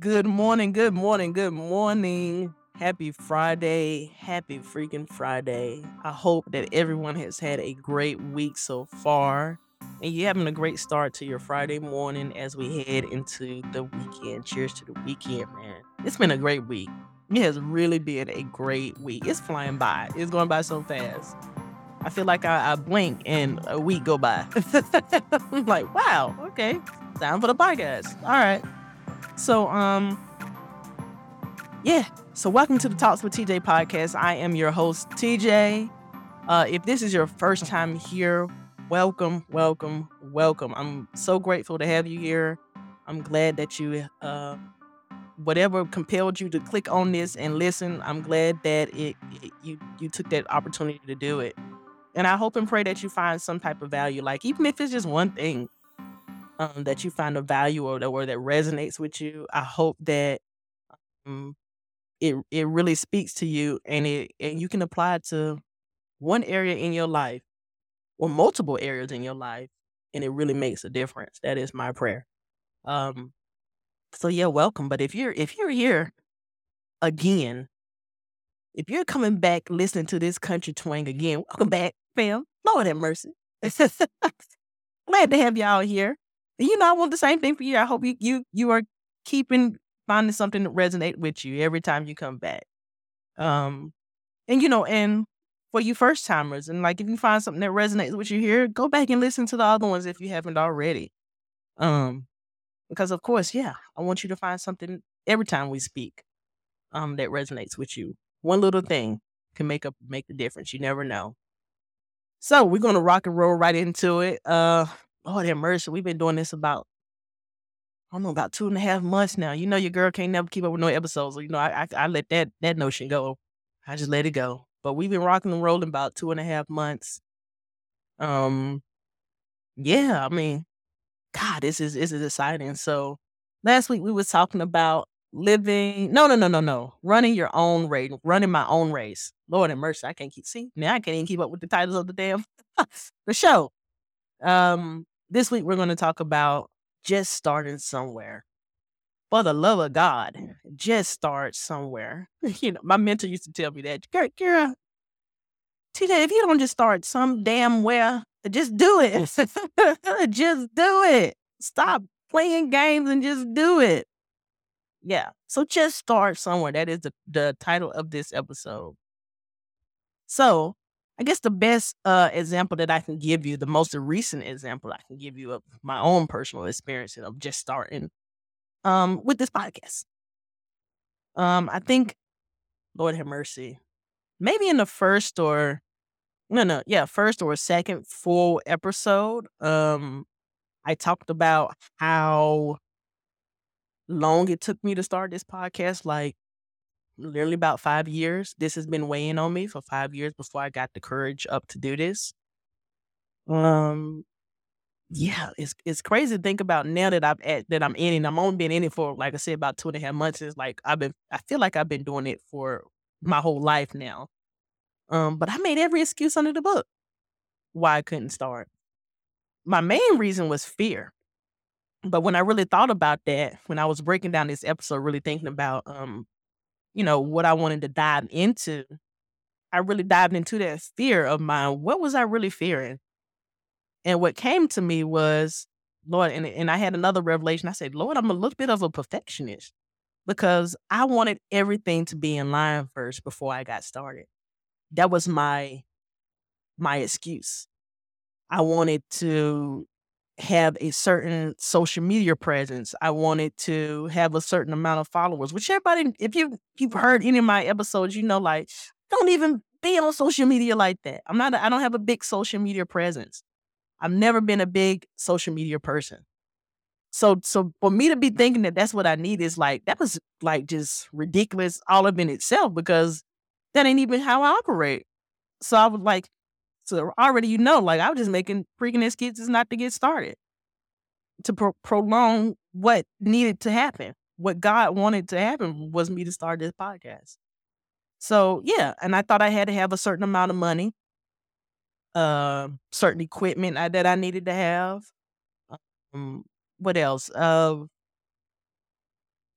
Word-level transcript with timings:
Good 0.00 0.24
morning, 0.24 0.72
good 0.72 0.94
morning, 0.94 1.34
good 1.34 1.52
morning. 1.52 2.54
Happy 2.76 3.12
Friday. 3.12 4.10
Happy 4.16 4.58
freaking 4.58 5.06
Friday. 5.06 5.84
I 6.02 6.10
hope 6.10 6.50
that 6.50 6.70
everyone 6.72 7.14
has 7.16 7.38
had 7.38 7.60
a 7.60 7.74
great 7.74 8.18
week 8.18 8.56
so 8.56 8.86
far 8.86 9.60
and 10.02 10.12
you're 10.12 10.26
having 10.26 10.46
a 10.46 10.52
great 10.52 10.78
start 10.78 11.12
to 11.14 11.26
your 11.26 11.38
Friday 11.38 11.78
morning 11.78 12.36
as 12.38 12.56
we 12.56 12.82
head 12.84 13.04
into 13.04 13.60
the 13.72 13.82
weekend. 13.84 14.46
Cheers 14.46 14.72
to 14.74 14.86
the 14.86 14.94
weekend, 15.04 15.52
man. 15.54 15.82
It's 16.06 16.16
been 16.16 16.30
a 16.30 16.38
great 16.38 16.66
week. 16.66 16.88
It 17.30 17.42
has 17.42 17.60
really 17.60 17.98
been 17.98 18.30
a 18.30 18.44
great 18.44 18.98
week. 18.98 19.26
It's 19.26 19.40
flying 19.40 19.76
by. 19.76 20.08
It's 20.16 20.30
going 20.30 20.48
by 20.48 20.62
so 20.62 20.82
fast. 20.82 21.36
I 22.00 22.08
feel 22.08 22.24
like 22.24 22.46
I, 22.46 22.72
I 22.72 22.76
blink 22.76 23.20
and 23.26 23.60
a 23.66 23.78
week 23.78 24.04
go 24.04 24.16
by. 24.16 24.46
I'm 25.52 25.66
like, 25.66 25.94
wow, 25.94 26.34
okay. 26.48 26.80
Time 27.20 27.42
for 27.42 27.46
the 27.46 27.54
podcast. 27.54 28.20
All 28.22 28.30
right. 28.30 28.64
So, 29.36 29.68
um, 29.68 30.18
yeah. 31.84 32.06
So, 32.34 32.50
welcome 32.50 32.78
to 32.78 32.88
the 32.88 32.94
Talks 32.94 33.22
with 33.22 33.32
TJ 33.32 33.60
podcast. 33.60 34.14
I 34.14 34.34
am 34.34 34.54
your 34.54 34.70
host, 34.70 35.08
TJ. 35.10 35.90
Uh, 36.48 36.66
if 36.68 36.84
this 36.84 37.02
is 37.02 37.12
your 37.12 37.26
first 37.26 37.66
time 37.66 37.96
here, 37.96 38.48
welcome, 38.88 39.44
welcome, 39.50 40.08
welcome. 40.22 40.74
I'm 40.76 41.08
so 41.14 41.38
grateful 41.38 41.78
to 41.78 41.86
have 41.86 42.06
you 42.06 42.18
here. 42.18 42.58
I'm 43.06 43.22
glad 43.22 43.56
that 43.56 43.78
you, 43.78 44.06
uh, 44.20 44.56
whatever 45.36 45.84
compelled 45.84 46.40
you 46.40 46.48
to 46.50 46.60
click 46.60 46.90
on 46.90 47.12
this 47.12 47.36
and 47.36 47.58
listen. 47.58 48.00
I'm 48.02 48.22
glad 48.22 48.62
that 48.64 48.88
it, 48.94 49.16
it 49.42 49.52
you 49.62 49.78
you 49.98 50.08
took 50.08 50.30
that 50.30 50.50
opportunity 50.50 51.00
to 51.06 51.14
do 51.14 51.40
it. 51.40 51.56
And 52.14 52.26
I 52.26 52.36
hope 52.36 52.56
and 52.56 52.68
pray 52.68 52.82
that 52.82 53.02
you 53.02 53.08
find 53.08 53.40
some 53.40 53.58
type 53.58 53.82
of 53.82 53.90
value, 53.90 54.22
like 54.22 54.44
even 54.44 54.66
if 54.66 54.80
it's 54.80 54.92
just 54.92 55.06
one 55.06 55.30
thing 55.30 55.68
um, 56.58 56.84
that 56.84 57.04
you 57.04 57.10
find 57.10 57.36
a 57.36 57.42
value 57.42 57.86
or 57.86 57.98
that, 57.98 58.06
or 58.06 58.26
that 58.26 58.38
resonates 58.38 58.98
with 58.98 59.20
you. 59.20 59.46
I 59.52 59.62
hope 59.62 59.96
that 60.00 60.40
um, 61.26 61.56
it 62.20 62.36
it 62.50 62.66
really 62.68 62.94
speaks 62.94 63.34
to 63.34 63.46
you 63.46 63.80
and 63.84 64.06
it 64.06 64.32
and 64.40 64.60
you 64.60 64.68
can 64.68 64.82
apply 64.82 65.16
it 65.16 65.24
to 65.26 65.58
one 66.20 66.44
area 66.44 66.76
in 66.76 66.92
your 66.92 67.06
life 67.08 67.42
or 68.18 68.28
multiple 68.28 68.78
areas 68.80 69.12
in 69.12 69.22
your 69.22 69.34
life 69.34 69.70
and 70.14 70.24
it 70.24 70.30
really 70.30 70.54
makes 70.54 70.84
a 70.84 70.90
difference. 70.90 71.38
That 71.42 71.58
is 71.58 71.74
my 71.74 71.92
prayer. 71.92 72.26
Um 72.84 73.32
so 74.14 74.28
yeah, 74.28 74.46
welcome. 74.46 74.88
But 74.88 75.00
if 75.00 75.14
you're 75.14 75.32
if 75.32 75.56
you're 75.58 75.70
here 75.70 76.12
again, 77.02 77.68
if 78.74 78.88
you're 78.88 79.04
coming 79.04 79.36
back 79.36 79.68
listening 79.70 80.06
to 80.06 80.18
this 80.18 80.38
country 80.38 80.72
twang 80.72 81.08
again, 81.08 81.44
welcome 81.48 81.68
back, 81.68 81.94
fam. 82.16 82.44
Lord 82.66 82.86
have 82.86 82.96
mercy. 82.96 83.30
Glad 85.06 85.30
to 85.30 85.36
have 85.38 85.56
y'all 85.56 85.80
here. 85.80 86.16
You 86.66 86.78
know, 86.78 86.88
I 86.88 86.92
want 86.92 87.10
the 87.10 87.16
same 87.16 87.40
thing 87.40 87.56
for 87.56 87.64
you. 87.64 87.76
I 87.76 87.84
hope 87.84 88.04
you 88.04 88.16
you 88.20 88.44
you 88.52 88.70
are 88.70 88.82
keeping 89.24 89.78
finding 90.06 90.32
something 90.32 90.62
that 90.64 90.72
resonate 90.74 91.16
with 91.16 91.44
you 91.44 91.60
every 91.60 91.80
time 91.80 92.06
you 92.06 92.14
come 92.14 92.38
back. 92.38 92.64
Um, 93.38 93.92
and 94.48 94.62
you 94.62 94.68
know, 94.68 94.84
and 94.84 95.26
for 95.72 95.80
you 95.80 95.94
first 95.94 96.26
timers, 96.26 96.68
and 96.68 96.82
like 96.82 97.00
if 97.00 97.08
you 97.08 97.16
find 97.16 97.42
something 97.42 97.60
that 97.60 97.70
resonates 97.70 98.16
with 98.16 98.30
you 98.30 98.40
here, 98.40 98.68
go 98.68 98.88
back 98.88 99.10
and 99.10 99.20
listen 99.20 99.46
to 99.46 99.56
the 99.56 99.64
other 99.64 99.86
ones 99.88 100.06
if 100.06 100.20
you 100.20 100.28
haven't 100.30 100.58
already. 100.58 101.12
Um, 101.78 102.26
because 102.88 103.10
of 103.10 103.22
course, 103.22 103.54
yeah, 103.54 103.74
I 103.96 104.02
want 104.02 104.22
you 104.22 104.28
to 104.28 104.36
find 104.36 104.60
something 104.60 105.02
every 105.26 105.46
time 105.46 105.70
we 105.70 105.80
speak, 105.80 106.22
um, 106.92 107.16
that 107.16 107.30
resonates 107.30 107.78
with 107.78 107.96
you. 107.96 108.14
One 108.42 108.60
little 108.60 108.82
thing 108.82 109.20
can 109.56 109.66
make 109.66 109.84
a 109.84 109.94
make 110.06 110.26
the 110.28 110.34
difference. 110.34 110.72
You 110.72 110.80
never 110.80 111.04
know. 111.04 111.36
So 112.40 112.64
we're 112.64 112.78
gonna 112.80 113.00
rock 113.00 113.26
and 113.26 113.36
roll 113.36 113.54
right 113.54 113.74
into 113.74 114.20
it. 114.20 114.40
Uh, 114.44 114.86
Lord 115.24 115.46
have 115.46 115.56
mercy, 115.56 115.90
we've 115.90 116.04
been 116.04 116.18
doing 116.18 116.36
this 116.36 116.52
about 116.52 116.86
I 118.10 118.16
don't 118.16 118.24
know 118.24 118.30
about 118.30 118.52
two 118.52 118.68
and 118.68 118.76
a 118.76 118.80
half 118.80 119.02
months 119.02 119.38
now. 119.38 119.52
You 119.52 119.66
know, 119.66 119.76
your 119.76 119.90
girl 119.90 120.10
can't 120.10 120.32
never 120.32 120.46
keep 120.46 120.64
up 120.64 120.72
with 120.72 120.80
no 120.82 120.88
episodes. 120.88 121.36
You 121.36 121.48
know, 121.48 121.58
I, 121.58 121.82
I 121.82 122.04
I 122.04 122.06
let 122.08 122.28
that 122.28 122.50
that 122.60 122.76
notion 122.76 123.08
go. 123.08 123.38
I 123.86 123.96
just 123.96 124.10
let 124.10 124.26
it 124.26 124.32
go. 124.32 124.66
But 124.82 124.94
we've 124.94 125.10
been 125.10 125.22
rocking 125.22 125.52
and 125.52 125.62
rolling 125.62 125.88
about 125.88 126.14
two 126.14 126.30
and 126.30 126.38
a 126.40 126.44
half 126.44 126.68
months. 126.68 127.20
Um, 128.18 128.82
yeah, 129.76 130.26
I 130.26 130.28
mean, 130.28 130.66
God, 131.34 131.62
this 131.62 131.80
is 131.80 131.94
this 131.94 132.12
is 132.12 132.22
exciting. 132.22 132.74
So 132.74 133.18
last 133.64 133.88
week 133.88 134.02
we 134.02 134.12
was 134.12 134.28
talking 134.28 134.60
about 134.60 135.08
living. 135.32 136.12
No, 136.12 136.26
no, 136.26 136.36
no, 136.36 136.48
no, 136.48 136.60
no. 136.60 136.94
Running 137.02 137.34
your 137.34 137.50
own 137.54 137.88
race, 137.88 138.12
running 138.24 138.50
my 138.50 138.66
own 138.66 138.92
race. 138.92 139.32
Lord 139.48 139.70
and 139.70 139.80
mercy, 139.80 140.06
I 140.06 140.12
can't 140.12 140.32
keep 140.32 140.46
see 140.46 140.70
now. 140.76 140.94
I 140.94 141.00
can't 141.00 141.14
even 141.14 141.26
keep 141.26 141.40
up 141.40 141.50
with 141.50 141.60
the 141.60 141.66
titles 141.66 141.96
of 141.96 142.06
the 142.06 142.12
damn 142.12 142.44
the 143.26 143.34
show. 143.34 143.72
Um, 144.42 145.06
this 145.32 145.50
week 145.50 145.64
we're 145.64 145.76
going 145.76 145.88
to 145.88 145.96
talk 145.96 146.20
about 146.20 146.70
just 147.04 147.32
starting 147.32 147.78
somewhere. 147.78 148.44
For 149.30 149.42
the 149.42 149.54
love 149.54 149.78
of 149.78 149.94
God, 149.94 150.36
just 150.76 151.10
start 151.10 151.56
somewhere. 151.56 152.28
you 152.42 152.72
know, 152.72 152.80
my 152.82 152.98
mentor 152.98 153.28
used 153.28 153.44
to 153.44 153.52
tell 153.52 153.70
me 153.70 153.80
that, 153.82 154.06
Kira, 154.12 154.74
TJ, 155.94 156.24
if 156.24 156.30
you 156.30 156.42
don't 156.46 156.58
just 156.58 156.72
start 156.72 157.06
some 157.06 157.42
damn 157.42 157.82
where, 157.82 158.24
just 158.50 158.76
do 158.76 159.00
it. 159.00 159.12
just 160.30 160.74
do 160.74 161.02
it. 161.04 161.34
Stop 161.60 162.02
playing 162.30 162.68
games 162.68 163.08
and 163.08 163.22
just 163.22 163.46
do 163.54 163.80
it. 163.80 164.06
Yeah. 165.02 165.30
So 165.46 165.64
just 165.64 165.96
start 165.96 166.36
somewhere. 166.36 166.72
That 166.72 166.90
is 166.90 167.00
the, 167.00 167.12
the 167.26 167.56
title 167.58 167.90
of 167.90 168.10
this 168.10 168.34
episode. 168.34 168.96
So 170.26 170.76
I 171.18 171.24
guess 171.24 171.40
the 171.40 171.50
best 171.50 171.94
uh, 172.04 172.30
example 172.32 172.76
that 172.78 172.90
I 172.90 173.00
can 173.00 173.18
give 173.18 173.44
you, 173.46 173.56
the 173.56 173.66
most 173.66 173.94
recent 173.94 174.44
example 174.44 174.92
I 174.92 175.00
can 175.06 175.18
give 175.18 175.38
you 175.38 175.52
of 175.52 175.62
my 175.82 176.00
own 176.00 176.26
personal 176.26 176.64
experience 176.64 177.16
of 177.16 177.38
just 177.38 177.58
starting 177.60 178.10
um, 178.84 179.20
with 179.22 179.38
this 179.38 179.50
podcast. 179.50 180.04
Um, 181.36 181.70
I 181.72 181.78
think, 181.78 182.14
Lord 182.96 183.14
have 183.16 183.26
mercy, 183.26 183.78
maybe 184.40 184.68
in 184.68 184.76
the 184.76 184.86
first 184.86 185.38
or 185.38 185.80
no, 186.50 186.64
no, 186.64 186.82
yeah, 186.86 187.06
first 187.06 187.40
or 187.40 187.56
second 187.56 188.06
full 188.06 188.60
episode, 188.66 189.46
um, 189.60 190.26
I 190.84 190.94
talked 190.94 191.30
about 191.30 191.74
how 191.96 192.76
long 194.08 194.48
it 194.48 194.60
took 194.60 194.82
me 194.84 194.94
to 194.94 195.02
start 195.02 195.30
this 195.30 195.44
podcast. 195.44 196.04
Like 196.04 196.34
literally 197.22 197.54
about 197.54 197.80
five 197.80 198.08
years. 198.08 198.54
This 198.58 198.74
has 198.76 198.86
been 198.86 199.08
weighing 199.08 199.38
on 199.38 199.52
me 199.52 199.66
for 199.66 199.82
five 199.82 200.14
years 200.14 200.32
before 200.36 200.62
I 200.62 200.70
got 200.70 200.90
the 200.94 201.00
courage 201.00 201.46
up 201.50 201.66
to 201.68 201.78
do 201.78 201.96
this. 201.96 202.34
Um, 203.48 204.24
yeah, 205.10 205.50
it's 205.58 205.74
it's 205.84 206.02
crazy 206.02 206.36
to 206.36 206.42
think 206.42 206.60
about 206.60 206.86
now 206.86 207.10
that 207.10 207.24
I'm 207.24 207.36
at 207.44 207.68
that 207.70 207.82
I'm 207.82 207.94
in 207.96 208.14
it. 208.24 208.26
I'm 208.26 208.38
only 208.38 208.56
been 208.56 208.72
in 208.72 208.84
it 208.84 208.92
for 208.92 209.14
like 209.14 209.34
I 209.34 209.36
said 209.38 209.54
about 209.54 209.76
two 209.78 209.88
and 209.88 209.96
a 209.96 210.00
half 210.00 210.14
months. 210.14 210.42
It's 210.42 210.56
like 210.56 210.80
I've 210.84 210.98
been 210.98 211.14
I 211.30 211.38
feel 211.48 211.58
like 211.60 211.76
I've 211.76 211.88
been 211.88 212.04
doing 212.04 212.26
it 212.26 212.40
for 212.50 212.84
my 213.22 213.40
whole 213.40 213.60
life 213.62 213.94
now. 213.94 214.28
Um, 215.10 215.38
but 215.38 215.50
I 215.50 215.58
made 215.58 215.78
every 215.78 216.02
excuse 216.02 216.36
under 216.36 216.52
the 216.52 216.62
book 216.62 216.86
why 217.74 217.98
I 217.98 218.02
couldn't 218.02 218.30
start. 218.30 218.68
My 219.64 219.80
main 219.80 220.18
reason 220.18 220.48
was 220.48 220.64
fear. 220.64 221.12
But 222.04 222.22
when 222.22 222.34
I 222.34 222.40
really 222.40 222.64
thought 222.64 222.90
about 222.90 223.20
that, 223.26 223.58
when 223.66 223.78
I 223.78 223.86
was 223.86 224.00
breaking 224.00 224.32
down 224.32 224.48
this 224.48 224.64
episode, 224.64 224.96
really 224.96 225.20
thinking 225.20 225.48
about 225.48 225.84
um 225.86 226.26
you 226.94 227.04
know, 227.04 227.20
what 227.20 227.44
I 227.44 227.54
wanted 227.54 227.82
to 227.82 227.88
dive 227.88 228.26
into, 228.30 228.84
I 229.72 229.78
really 229.78 230.02
dived 230.02 230.34
into 230.34 230.58
that 230.58 230.80
fear 230.96 231.24
of 231.24 231.40
mine. 231.40 231.80
What 231.80 232.00
was 232.00 232.14
I 232.14 232.22
really 232.22 232.50
fearing? 232.50 232.98
And 234.04 234.20
what 234.20 234.36
came 234.36 234.68
to 234.68 234.82
me 234.82 235.04
was, 235.04 235.66
Lord, 236.06 236.32
and, 236.32 236.46
and 236.46 236.70
I 236.70 236.76
had 236.76 236.94
another 236.94 237.22
revelation. 237.22 237.68
I 237.68 237.72
said, 237.72 237.94
Lord, 237.94 238.16
I'm 238.16 238.30
a 238.30 238.34
little 238.34 238.56
bit 238.56 238.70
of 238.70 238.82
a 238.82 238.90
perfectionist 238.90 239.72
because 240.26 240.76
I 240.90 241.04
wanted 241.04 241.38
everything 241.50 242.04
to 242.06 242.16
be 242.16 242.36
in 242.36 242.50
line 242.50 242.88
first 242.94 243.24
before 243.24 243.52
I 243.52 243.64
got 243.64 243.84
started. 243.84 244.26
That 244.92 245.10
was 245.10 245.28
my 245.28 245.82
my 246.78 246.96
excuse. 246.98 247.66
I 248.50 248.60
wanted 248.62 249.02
to 249.12 249.86
have 250.38 250.76
a 250.80 250.90
certain 250.90 251.54
social 251.58 252.02
media 252.02 252.34
presence. 252.34 252.94
I 253.00 253.10
wanted 253.10 253.56
to 253.58 254.06
have 254.06 254.34
a 254.34 254.40
certain 254.40 254.72
amount 254.72 255.00
of 255.00 255.08
followers, 255.08 255.52
which 255.52 255.68
everybody, 255.68 256.12
if 256.18 256.34
you 256.34 256.58
you've 256.78 256.94
heard 256.94 257.24
any 257.24 257.38
of 257.38 257.44
my 257.44 257.64
episodes, 257.64 258.16
you 258.16 258.22
know, 258.22 258.38
like 258.38 258.70
don't 259.10 259.28
even 259.28 259.62
be 259.82 259.98
on 259.98 260.12
social 260.12 260.46
media 260.46 260.74
like 260.76 260.98
that. 261.02 261.22
I'm 261.26 261.36
not. 261.36 261.54
I 261.54 261.68
don't 261.68 261.80
have 261.80 261.94
a 261.94 261.98
big 261.98 262.24
social 262.24 262.60
media 262.60 262.86
presence. 262.86 263.42
I've 264.00 264.12
never 264.12 264.40
been 264.40 264.60
a 264.60 264.66
big 264.66 265.06
social 265.16 265.54
media 265.54 265.78
person. 265.78 266.18
So, 267.12 267.40
so 267.44 267.72
for 267.80 267.90
me 267.90 268.08
to 268.08 268.16
be 268.16 268.30
thinking 268.30 268.62
that 268.62 268.74
that's 268.74 268.94
what 268.94 269.06
I 269.06 269.16
need 269.16 269.42
is 269.42 269.58
like 269.58 269.84
that 269.84 270.00
was 270.00 270.18
like 270.40 270.66
just 270.66 271.08
ridiculous 271.12 271.80
all 271.86 272.06
up 272.06 272.18
in 272.18 272.30
itself 272.30 272.74
because 272.74 273.22
that 273.74 273.84
ain't 273.86 274.00
even 274.00 274.20
how 274.20 274.42
I 274.42 274.48
operate. 274.48 275.06
So 275.60 275.76
I 275.76 275.86
was 275.86 276.00
like, 276.00 276.28
so 276.84 277.12
already 277.18 277.48
you 277.48 277.58
know, 277.58 277.80
like 277.80 278.00
I 278.00 278.10
was 278.10 278.18
just 278.18 278.30
making 278.30 278.66
freaking 278.80 279.04
excuses 279.04 279.48
not 279.48 279.70
to 279.70 279.76
get 279.76 279.92
started, 279.92 280.34
to 281.44 281.52
pro- 281.52 281.76
prolong 281.82 282.54
what 282.72 283.06
needed 283.20 283.60
to 283.60 283.70
happen. 283.70 284.14
What 284.36 284.60
God 284.60 284.96
wanted 284.96 285.28
to 285.30 285.38
happen 285.38 285.92
was 285.92 286.10
me 286.10 286.24
to 286.24 286.32
start 286.32 286.58
this 286.60 286.72
podcast. 286.72 287.36
So 288.18 288.62
yeah, 288.64 288.94
and 289.02 289.14
I 289.14 289.22
thought 289.22 289.42
I 289.42 289.50
had 289.50 289.68
to 289.68 289.74
have 289.74 289.92
a 289.92 289.96
certain 289.96 290.22
amount 290.24 290.50
of 290.50 290.56
money, 290.56 290.92
uh, 292.14 292.68
certain 292.92 293.20
equipment 293.20 293.76
I, 293.76 293.88
that 293.88 294.06
I 294.06 294.14
needed 294.14 294.46
to 294.46 294.52
have. 294.52 295.02
Um, 296.14 296.44
what 296.78 296.96
else? 296.96 297.30
Uh, 297.30 297.84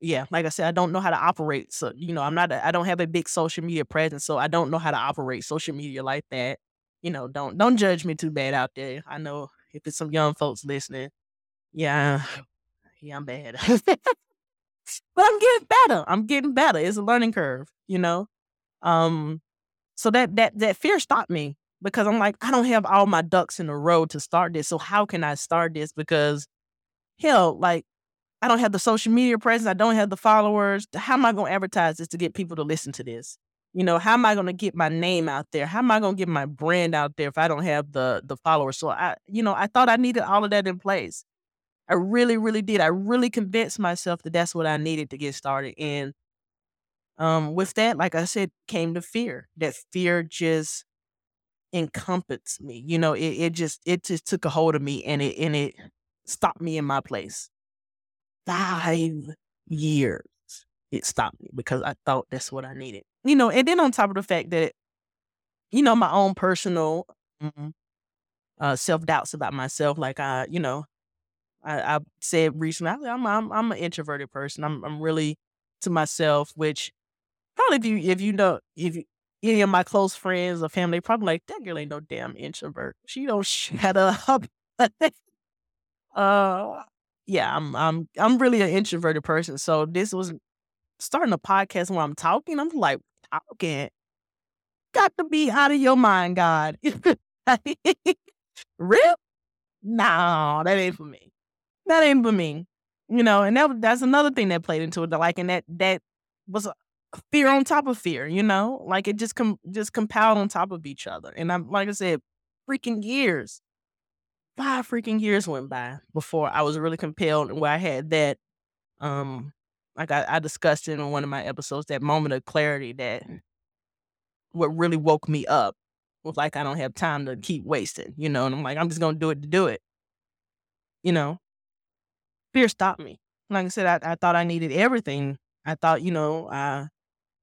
yeah, 0.01 0.25
like 0.29 0.45
I 0.45 0.49
said, 0.49 0.67
I 0.67 0.71
don't 0.71 0.91
know 0.91 0.99
how 0.99 1.09
to 1.09 1.17
operate. 1.17 1.73
So, 1.73 1.91
you 1.95 2.13
know, 2.13 2.21
I'm 2.21 2.35
not, 2.35 2.51
I 2.51 2.71
don't 2.71 2.85
have 2.85 2.99
a 2.99 3.07
big 3.07 3.27
social 3.29 3.63
media 3.63 3.85
presence. 3.85 4.25
So 4.25 4.37
I 4.37 4.47
don't 4.47 4.69
know 4.69 4.77
how 4.77 4.91
to 4.91 4.97
operate 4.97 5.43
social 5.43 5.75
media 5.75 6.03
like 6.03 6.25
that. 6.31 6.59
You 7.05 7.11
know, 7.11 7.27
don't, 7.27 7.55
don't 7.55 7.77
judge 7.77 8.03
me 8.03 8.15
too 8.15 8.31
bad 8.31 8.55
out 8.55 8.71
there. 8.75 9.03
I 9.07 9.19
know 9.19 9.51
if 9.71 9.85
it's 9.85 9.95
some 9.95 10.11
young 10.11 10.33
folks 10.33 10.65
listening, 10.65 11.11
yeah, 11.71 12.23
yeah, 12.99 13.17
I'm 13.17 13.25
bad. 13.25 13.57
but 13.85 13.99
I'm 15.19 15.39
getting 15.39 15.67
better. 15.69 16.03
I'm 16.07 16.25
getting 16.25 16.55
better. 16.55 16.79
It's 16.79 16.97
a 16.97 17.03
learning 17.03 17.33
curve, 17.33 17.67
you 17.85 17.99
know? 17.99 18.25
Um, 18.81 19.43
so 19.93 20.09
that, 20.09 20.35
that, 20.37 20.57
that 20.57 20.77
fear 20.77 20.99
stopped 20.99 21.29
me 21.29 21.57
because 21.79 22.07
I'm 22.07 22.17
like, 22.17 22.37
I 22.41 22.49
don't 22.49 22.65
have 22.65 22.87
all 22.87 23.05
my 23.05 23.21
ducks 23.21 23.59
in 23.59 23.69
a 23.69 23.77
row 23.77 24.07
to 24.07 24.19
start 24.19 24.53
this. 24.53 24.67
So 24.67 24.79
how 24.79 25.05
can 25.05 25.23
I 25.23 25.35
start 25.35 25.75
this? 25.75 25.93
Because 25.93 26.47
hell, 27.21 27.55
like 27.59 27.85
I 28.41 28.47
don't 28.47 28.57
have 28.57 28.71
the 28.71 28.79
social 28.79 29.11
media 29.11 29.37
presence. 29.37 29.67
I 29.67 29.73
don't 29.75 29.93
have 29.93 30.09
the 30.09 30.17
followers. 30.17 30.87
How 30.95 31.13
am 31.13 31.25
I 31.27 31.33
going 31.33 31.51
to 31.51 31.53
advertise 31.53 31.97
this 31.97 32.07
to 32.07 32.17
get 32.17 32.33
people 32.33 32.55
to 32.55 32.63
listen 32.63 32.93
to 32.93 33.03
this? 33.03 33.37
You 33.75 33.83
know, 33.83 33.99
how 33.99 34.13
am 34.15 34.25
I 34.25 34.35
going 34.35 34.47
to 34.47 34.53
get 34.53 34.75
my 34.75 34.89
name 34.89 35.29
out 35.29 35.47
there? 35.51 35.67
How 35.67 35.79
am 35.79 35.91
I 35.91 35.99
going 36.01 36.15
to 36.15 36.19
get 36.19 36.29
my 36.29 36.45
brand 36.47 36.95
out 36.95 37.17
there 37.17 37.29
if 37.29 37.37
I 37.37 37.49
don't 37.49 37.65
have 37.65 37.91
the 37.93 38.21
the 38.25 38.37
followers? 38.37 38.77
So 38.77 38.89
I, 38.89 39.17
you 39.27 39.43
know, 39.43 39.53
I 39.55 39.67
thought 39.67 39.89
I 39.89 39.97
needed 39.97 40.23
all 40.23 40.45
of 40.45 40.51
that 40.51 40.67
in 40.67 40.79
place. 40.79 41.25
I 41.89 41.95
really, 41.95 42.37
really 42.37 42.61
did. 42.63 42.81
I 42.81 42.87
really 42.87 43.29
convinced 43.29 43.79
myself 43.79 44.23
that 44.23 44.33
that's 44.33 44.55
what 44.55 44.67
I 44.67 44.77
needed 44.77 45.11
to 45.11 45.17
get 45.17 45.35
started. 45.35 45.75
And 45.79 46.13
um, 47.17 47.53
with 47.55 47.73
that, 47.75 47.97
like 47.97 48.15
I 48.15 48.25
said, 48.25 48.51
came 48.67 48.93
the 48.93 49.01
fear. 49.01 49.47
That 49.57 49.75
fear 49.91 50.23
just 50.23 50.85
encompassed 51.73 52.61
me. 52.61 52.83
You 52.85 52.99
know, 52.99 53.13
it, 53.13 53.21
it 53.21 53.53
just 53.53 53.81
it 53.85 54.03
just 54.03 54.27
took 54.27 54.45
a 54.45 54.49
hold 54.49 54.75
of 54.75 54.81
me 54.81 55.03
and 55.05 55.21
it 55.21 55.37
and 55.39 55.55
it 55.55 55.75
stopped 56.25 56.61
me 56.61 56.77
in 56.77 56.85
my 56.85 57.01
place 57.01 57.49
five 58.45 59.13
years 59.67 60.25
it 60.91 61.05
stopped 61.05 61.39
me 61.41 61.49
because 61.55 61.81
I 61.83 61.95
thought 62.05 62.27
that's 62.31 62.51
what 62.51 62.65
I 62.65 62.73
needed. 62.73 63.03
You 63.25 63.35
know, 63.35 63.49
and 63.49 63.67
then 63.67 63.79
on 63.79 63.91
top 63.91 64.09
of 64.09 64.15
the 64.15 64.23
fact 64.23 64.51
that, 64.51 64.73
you 65.71 65.81
know, 65.81 65.95
my 65.95 66.11
own 66.11 66.35
personal 66.35 67.07
mm, 67.41 67.73
uh, 68.59 68.75
self 68.75 69.05
doubts 69.05 69.33
about 69.33 69.53
myself, 69.53 69.97
like 69.97 70.19
I, 70.19 70.47
you 70.49 70.59
know, 70.59 70.85
I, 71.63 71.95
I 71.95 71.99
said 72.21 72.59
recently, 72.59 73.09
I'm 73.09 73.25
I'm 73.25 73.51
I'm 73.51 73.71
an 73.71 73.77
introverted 73.79 74.31
person. 74.31 74.63
I'm 74.63 74.85
I'm 74.85 75.01
really 75.01 75.37
to 75.81 75.89
myself, 75.89 76.51
which 76.55 76.91
probably 77.55 77.77
if 77.77 77.85
you 77.85 78.11
if 78.11 78.21
you 78.21 78.33
know 78.33 78.59
if 78.75 78.95
you, 78.95 79.03
any 79.43 79.61
of 79.61 79.69
my 79.69 79.83
close 79.83 80.15
friends 80.15 80.61
or 80.63 80.69
family 80.69 81.01
probably 81.01 81.25
like 81.27 81.43
that 81.47 81.63
girl 81.63 81.77
ain't 81.79 81.91
no 81.91 81.99
damn 81.99 82.37
introvert. 82.37 82.95
She 83.07 83.25
don't 83.25 83.45
shut 83.45 83.97
up. 83.97 84.45
uh 86.15 86.83
yeah, 87.27 87.55
I'm 87.55 87.75
I'm 87.75 88.07
I'm 88.17 88.37
really 88.37 88.61
an 88.61 88.69
introverted 88.69 89.23
person. 89.23 89.57
So 89.57 89.85
this 89.85 90.13
was 90.13 90.33
starting 90.99 91.33
a 91.33 91.39
podcast 91.39 91.89
when 91.89 91.99
I'm 91.99 92.15
talking. 92.15 92.59
I'm 92.59 92.69
like 92.69 92.99
talking. 93.31 93.89
Got 94.93 95.17
to 95.17 95.25
be 95.25 95.49
out 95.49 95.71
of 95.71 95.79
your 95.79 95.97
mind, 95.97 96.35
God. 96.37 96.77
Rip? 98.79 99.15
No, 99.83 100.61
that 100.65 100.77
ain't 100.77 100.95
for 100.95 101.05
me. 101.05 101.31
That 101.85 102.03
ain't 102.03 102.23
for 102.23 102.31
me. 102.31 102.65
You 103.09 103.23
know, 103.23 103.43
and 103.43 103.55
that 103.57 103.81
that's 103.81 104.01
another 104.01 104.31
thing 104.31 104.49
that 104.49 104.63
played 104.63 104.81
into 104.81 105.03
it. 105.03 105.09
Like, 105.11 105.37
and 105.37 105.49
that 105.49 105.63
that 105.67 106.01
was 106.47 106.67
fear 107.31 107.47
on 107.49 107.63
top 107.63 107.87
of 107.87 107.97
fear. 107.97 108.25
You 108.27 108.43
know, 108.43 108.83
like 108.87 109.07
it 109.07 109.17
just 109.17 109.35
com 109.35 109.59
just 109.69 109.93
compiled 109.93 110.37
on 110.37 110.47
top 110.47 110.71
of 110.71 110.85
each 110.85 111.05
other. 111.07 111.31
And 111.35 111.51
I'm 111.51 111.69
like 111.69 111.89
I 111.89 111.91
said, 111.91 112.21
freaking 112.69 113.03
years 113.03 113.61
five 114.57 114.87
freaking 114.87 115.19
years 115.19 115.47
went 115.47 115.69
by 115.69 115.97
before 116.13 116.49
I 116.49 116.61
was 116.61 116.77
really 116.77 116.97
compelled 116.97 117.51
where 117.51 117.71
I 117.71 117.77
had 117.77 118.09
that 118.11 118.37
um 118.99 119.53
like 119.97 120.11
I, 120.11 120.25
I 120.27 120.39
discussed 120.39 120.87
in 120.87 121.11
one 121.11 121.23
of 121.23 121.29
my 121.29 121.43
episodes, 121.43 121.87
that 121.87 122.01
moment 122.01 122.33
of 122.33 122.45
clarity 122.45 122.93
that 122.93 123.23
what 124.51 124.67
really 124.67 124.97
woke 124.97 125.27
me 125.27 125.45
up 125.45 125.75
was 126.23 126.37
like 126.37 126.55
I 126.55 126.63
don't 126.63 126.77
have 126.77 126.93
time 126.95 127.25
to 127.25 127.35
keep 127.35 127.63
wasting, 127.65 128.13
you 128.17 128.29
know, 128.29 128.45
and 128.45 128.55
I'm 128.55 128.63
like, 128.63 128.77
I'm 128.77 128.89
just 128.89 129.01
gonna 129.01 129.17
do 129.17 129.29
it 129.29 129.41
to 129.41 129.47
do 129.47 129.67
it. 129.67 129.81
You 131.03 131.11
know. 131.13 131.39
Fear 132.53 132.69
stopped 132.69 133.01
me. 133.01 133.19
Like 133.49 133.65
I 133.65 133.69
said, 133.69 134.03
I, 134.03 134.11
I 134.11 134.15
thought 134.15 134.35
I 134.35 134.43
needed 134.43 134.71
everything. 134.71 135.37
I 135.65 135.75
thought, 135.75 136.01
you 136.01 136.11
know, 136.11 136.47
uh 136.47 136.87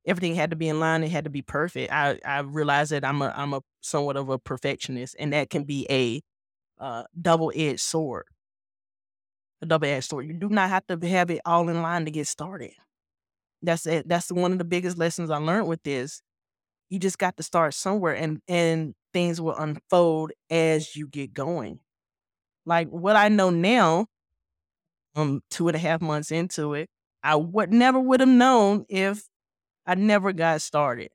everything 0.07 0.35
had 0.35 0.51
to 0.51 0.57
be 0.57 0.69
in 0.69 0.81
line, 0.81 1.05
it 1.05 1.11
had 1.13 1.25
to 1.25 1.31
be 1.31 1.43
perfect. 1.43 1.93
I, 1.93 2.19
I 2.25 2.41
realized 2.41 2.93
that 2.93 3.05
I'm 3.05 3.23
a 3.23 3.33
I'm 3.37 3.55
a 3.55 3.63
somewhat 3.83 4.17
of 4.17 4.29
a 4.31 4.39
perfectionist 4.39 5.17
and 5.19 5.33
that 5.33 5.51
can 5.51 5.65
be 5.65 5.87
a 5.91 6.23
uh, 6.81 7.05
double 7.21 7.53
edged 7.57 7.81
sword. 7.81 8.27
A 9.63 9.67
double 9.67 9.87
edged 9.87 10.09
sword. 10.09 10.27
You 10.27 10.35
do 10.35 10.49
not 10.49 10.69
have 10.69 10.87
to 10.89 11.09
have 11.09 11.31
it 11.31 11.41
all 11.47 11.69
in 11.69 11.81
line 11.83 12.05
to 12.05 12.11
get 12.11 12.27
started. 12.27 12.73
That's 13.63 13.87
it. 13.87 14.09
That's 14.09 14.31
one 14.33 14.51
of 14.53 14.59
the 14.59 14.65
biggest 14.65 14.99
lessons 14.99 15.31
I 15.31 15.37
learned 15.37 15.69
with 15.69 15.83
this. 15.85 16.21
You 16.91 16.99
just 16.99 17.17
got 17.17 17.37
to 17.37 17.45
start 17.45 17.73
somewhere, 17.73 18.15
and 18.15 18.41
and 18.49 18.95
things 19.13 19.41
will 19.41 19.57
unfold 19.57 20.33
as 20.51 20.97
you 20.97 21.07
get 21.07 21.33
going. 21.33 21.79
Like 22.67 22.89
what 22.89 23.15
I 23.17 23.29
know 23.29 23.51
now, 23.51 24.07
um, 25.15 25.43
two 25.49 25.69
and 25.69 25.77
a 25.77 25.79
half 25.79 26.01
months 26.01 26.33
into 26.33 26.75
it, 26.75 26.91
I 27.23 27.37
would 27.37 27.73
never 27.73 28.01
would 28.01 28.21
have 28.21 28.29
known 28.29 28.85
if 28.89 29.29
I 29.87 29.95
never 29.95 30.33
got 30.33 30.61
started. 30.61 31.11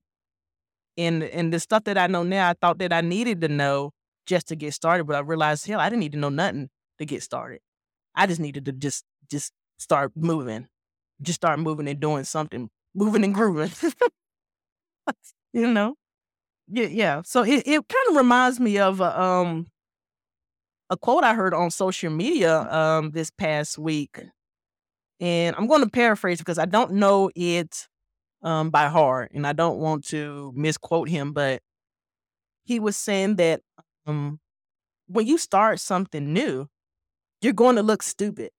And 0.97 1.21
and 1.21 1.53
the 1.53 1.59
stuff 1.59 1.83
that 1.83 1.97
I 1.97 2.07
know 2.07 2.23
now, 2.23 2.49
I 2.49 2.53
thought 2.53 2.79
that 2.79 2.93
I 2.93 3.01
needed 3.01 3.41
to 3.41 3.49
know 3.49 3.91
just 4.25 4.47
to 4.47 4.55
get 4.55 4.73
started. 4.73 5.05
But 5.05 5.17
I 5.17 5.19
realized, 5.19 5.67
hell, 5.67 5.81
I 5.81 5.89
didn't 5.89 5.99
need 5.99 6.13
to 6.13 6.17
know 6.17 6.29
nothing 6.29 6.69
to 6.97 7.05
get 7.05 7.23
started. 7.23 7.59
I 8.17 8.27
just 8.27 8.41
needed 8.41 8.65
to 8.67 8.73
just 8.73 9.05
just 9.31 9.53
start 9.79 10.13
moving, 10.17 10.67
just 11.21 11.37
start 11.37 11.59
moving 11.59 11.87
and 11.89 11.99
doing 11.99 12.25
something, 12.25 12.69
moving 12.95 13.23
and 13.25 13.35
grooving. 13.35 13.71
you 15.53 15.67
know, 15.71 15.95
yeah, 16.69 16.87
yeah. 16.87 17.21
So 17.25 17.43
it, 17.43 17.63
it 17.67 17.87
kind 17.87 18.09
of 18.11 18.17
reminds 18.17 18.59
me 18.59 18.79
of 18.79 19.01
a, 19.01 19.19
um 19.21 19.67
a 20.89 20.97
quote 20.97 21.23
I 21.23 21.33
heard 21.33 21.53
on 21.53 21.71
social 21.71 22.11
media 22.11 22.59
um 22.73 23.11
this 23.11 23.29
past 23.29 23.77
week, 23.77 24.21
and 25.19 25.55
I'm 25.55 25.67
going 25.67 25.83
to 25.83 25.89
paraphrase 25.89 26.39
because 26.39 26.59
I 26.59 26.65
don't 26.65 26.93
know 26.93 27.29
it 27.35 27.87
um 28.43 28.69
by 28.69 28.87
heart, 28.89 29.31
and 29.33 29.47
I 29.47 29.53
don't 29.53 29.79
want 29.79 30.05
to 30.09 30.53
misquote 30.55 31.09
him, 31.09 31.33
but 31.33 31.61
he 32.65 32.79
was 32.79 32.97
saying 32.97 33.35
that 33.37 33.61
um, 34.05 34.39
when 35.07 35.27
you 35.27 35.37
start 35.37 35.79
something 35.79 36.33
new, 36.33 36.67
you're 37.41 37.53
going 37.53 37.75
to 37.75 37.83
look 37.83 38.03
stupid. 38.03 38.51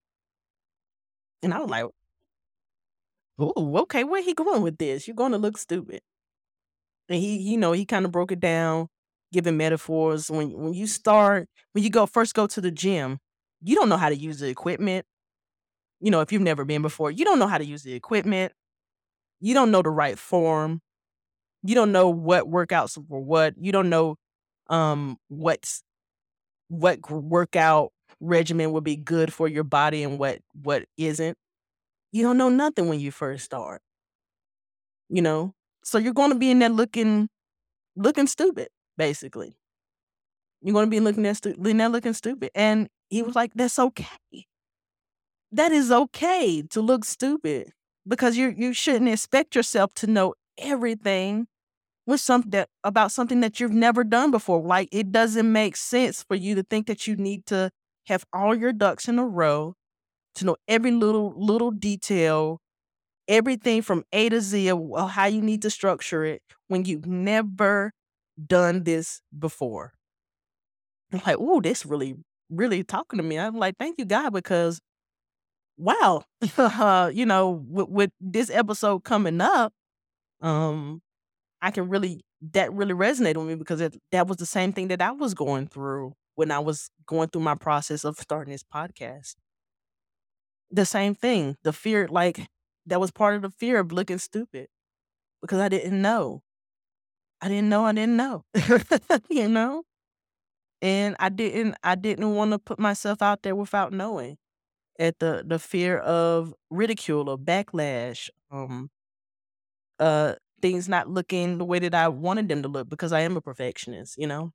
And 1.43 1.55
I 1.55 1.61
was 1.61 1.71
like, 1.71 1.85
oh, 3.39 3.77
okay, 3.83 4.05
where 4.05 4.23
he 4.23 4.35
going 4.35 4.63
with 4.63 4.79
this? 4.79 5.07
You're 5.07 5.17
going 5.17 5.33
to 5.33 5.39
look 5.39 5.59
stupid. 5.59 6.01
And 7.09 7.19
he, 7.19 7.39
you 7.39 7.57
know, 7.57 7.73
he 7.73 7.85
kind 7.85 8.05
of 8.05 8.13
broke 8.13 8.33
it 8.33 8.41
down, 8.41 8.89
giving 9.33 9.57
metaphors. 9.57 10.31
When 10.31 10.51
when 10.53 10.75
you 10.75 10.87
start, 10.87 11.49
when 11.73 11.85
you 11.85 11.91
go 11.91 12.07
first 12.07 12.35
go 12.35 12.47
to 12.47 12.61
the 12.61 12.71
gym, 12.71 13.19
you 13.63 13.75
don't 13.75 13.89
know 13.89 13.97
how 13.97 14.09
to 14.09 14.17
use 14.17 14.41
the 14.41 14.49
equipment. 14.49 15.07
You 16.01 16.11
know, 16.11 16.21
if 16.21 16.33
you've 16.33 16.43
never 16.43 16.65
been 16.65 16.83
before, 16.83 17.11
you 17.11 17.25
don't 17.25 17.39
know 17.39 17.47
how 17.47 17.59
to 17.59 17.65
use 17.65 17.83
the 17.83 17.95
equipment. 17.95 18.53
You 19.41 19.55
don't 19.55 19.71
know 19.71 19.83
the 19.83 19.91
right 19.91 20.19
form. 20.19 20.81
You 21.63 21.75
don't 21.75 21.93
know 21.93 22.09
what 22.09 22.45
workouts 22.45 22.95
for 23.09 23.21
what. 23.21 23.55
You 23.59 23.73
don't 23.73 23.89
know 23.89 24.17
um 24.69 25.17
what's 25.29 25.83
what 26.69 26.99
workout 27.11 27.93
regimen 28.21 28.73
would 28.73 28.85
be 28.85 28.97
good 28.97 29.33
for 29.33 29.49
your 29.49 29.65
body 29.65 30.03
and 30.03 30.19
what 30.19 30.41
what 30.63 30.85
isn't 30.97 31.37
you 32.13 32.23
don't 32.23 32.39
know 32.39 32.49
nothing 32.51 32.89
when 32.89 33.01
you 33.01 33.11
first 33.11 33.45
start 33.45 33.83
you 35.09 35.23
know? 35.23 35.55
So 35.85 35.99
you're 35.99 36.13
going 36.15 36.33
to 36.33 36.39
be 36.39 36.51
in 36.51 36.59
there 36.59 36.69
looking 36.69 37.29
looking 37.97 38.27
stupid 38.27 38.69
basically. 38.97 39.57
You're 40.61 40.73
going 40.75 40.87
to 40.87 40.91
be 40.91 41.01
looking 41.01 41.27
at 41.27 41.37
stu- 41.37 41.55
in 41.65 41.77
there 41.77 41.89
looking 41.89 42.13
stupid 42.15 42.51
and 42.55 42.89
he 43.11 43.23
was 43.23 43.35
like 43.35 43.53
that's 43.55 43.79
okay. 43.79 44.47
That 45.53 45.73
is 45.73 45.91
okay 45.91 46.63
to 46.63 46.81
look 46.81 47.05
stupid 47.05 47.73
because 48.07 48.37
you 48.37 48.55
you 48.57 48.73
shouldn't 48.73 49.09
expect 49.11 49.55
yourself 49.55 49.95
to 49.95 50.07
know 50.07 50.35
everything 50.59 51.47
with 52.07 52.21
something 52.21 52.51
that 52.53 52.71
about 52.85 53.13
something 53.13 53.41
that 53.41 53.61
you've 53.61 53.73
never 53.73 54.05
done 54.05 54.31
before. 54.31 54.63
Like 54.63 54.89
it 54.93 55.13
doesn't 55.13 55.51
make 55.53 55.77
sense 55.77 56.23
for 56.25 56.37
you 56.37 56.55
to 56.57 56.65
think 56.65 56.87
that 56.89 57.07
you 57.07 57.17
need 57.17 57.47
to 57.47 57.71
have 58.09 58.25
all 58.33 58.55
your 58.55 58.73
ducks 58.73 59.09
in 59.09 59.19
a 59.19 59.27
row 59.27 59.75
to 60.35 60.45
know 60.45 60.57
every 60.67 60.91
little 60.91 61.35
little 61.37 61.71
detail, 61.71 62.61
everything 63.29 63.83
from 63.83 64.05
A 64.13 64.29
to 64.29 64.41
Z 64.41 64.71
of 64.71 65.11
how 65.11 65.27
you 65.27 65.43
need 65.43 65.63
to 65.63 65.71
structure 65.71 66.25
it 66.25 66.43
when 66.69 66.85
you've 66.85 67.07
never 67.07 67.93
done 68.47 68.85
this 68.85 69.21
before. 69.37 69.93
I'm 71.13 71.21
like, 71.27 71.37
oh, 71.39 71.61
this 71.61 71.87
really, 71.87 72.17
really 72.51 72.85
talking 72.85 73.19
to 73.19 73.23
me. 73.23 73.39
I'm 73.39 73.57
like, 73.57 73.77
thank 73.79 73.99
you, 73.99 74.05
God, 74.05 74.33
because 74.33 74.81
wow, 75.77 76.23
you 77.13 77.27
know, 77.27 77.65
with, 77.69 77.89
with 77.89 78.11
this 78.21 78.51
episode 78.51 79.05
coming 79.05 79.41
up, 79.41 79.73
um, 80.41 81.01
I 81.61 81.71
can 81.71 81.89
really 81.89 82.23
that 82.53 82.73
really 82.73 82.95
resonated 82.95 83.37
with 83.37 83.49
me 83.49 83.55
because 83.57 83.81
it, 83.81 83.97
that 84.13 84.29
was 84.29 84.37
the 84.37 84.47
same 84.47 84.73
thing 84.73 84.89
that 84.89 85.03
I 85.03 85.11
was 85.11 85.35
going 85.35 85.67
through 85.67 86.15
when 86.39 86.53
I 86.53 86.61
was 86.61 86.91
going 87.07 87.29
through 87.31 87.43
my 87.43 87.57
process 87.57 88.05
of 88.05 88.17
starting 88.21 88.53
this 88.53 88.63
podcast. 88.63 89.35
The 90.71 90.85
same 90.85 91.15
thing, 91.15 91.57
the 91.63 91.73
fear, 91.73 92.09
like 92.09 92.49
that 92.87 93.01
was 93.01 93.11
part 93.11 93.37
of 93.37 93.43
the 93.43 93.51
fear 93.51 93.79
of 93.79 93.93
looking 93.93 94.19
stupid 94.19 94.69
because 95.43 95.61
I 95.61 95.69
didn't 95.69 96.01
know. 96.03 96.43
I 97.41 97.49
didn't 97.49 97.69
know 97.69 97.85
I 97.87 97.93
didn't 97.93 98.17
know. 98.17 98.45
you 99.31 99.49
know? 99.49 99.85
And 100.83 101.17
I 101.19 101.29
didn't 101.31 101.77
I 101.83 101.95
didn't 101.97 102.35
want 102.35 102.53
to 102.53 102.59
put 102.59 102.79
myself 102.79 103.23
out 103.23 103.43
there 103.43 103.57
without 103.57 103.93
knowing. 103.93 104.39
At 104.99 105.19
the 105.21 105.45
the 105.47 105.59
fear 105.59 105.99
of 105.99 106.55
ridicule 106.71 107.31
or 107.31 107.39
backlash, 107.39 108.31
um 108.51 108.91
uh 109.99 110.35
things 110.61 110.89
not 110.89 111.09
looking 111.09 111.59
the 111.59 111.65
way 111.65 111.79
that 111.79 111.95
I 111.95 112.09
wanted 112.09 112.49
them 112.49 112.63
to 112.63 112.69
look 112.69 112.89
because 112.89 113.13
I 113.13 113.21
am 113.21 113.37
a 113.37 113.41
perfectionist, 113.41 114.17
you 114.19 114.27
know? 114.27 114.53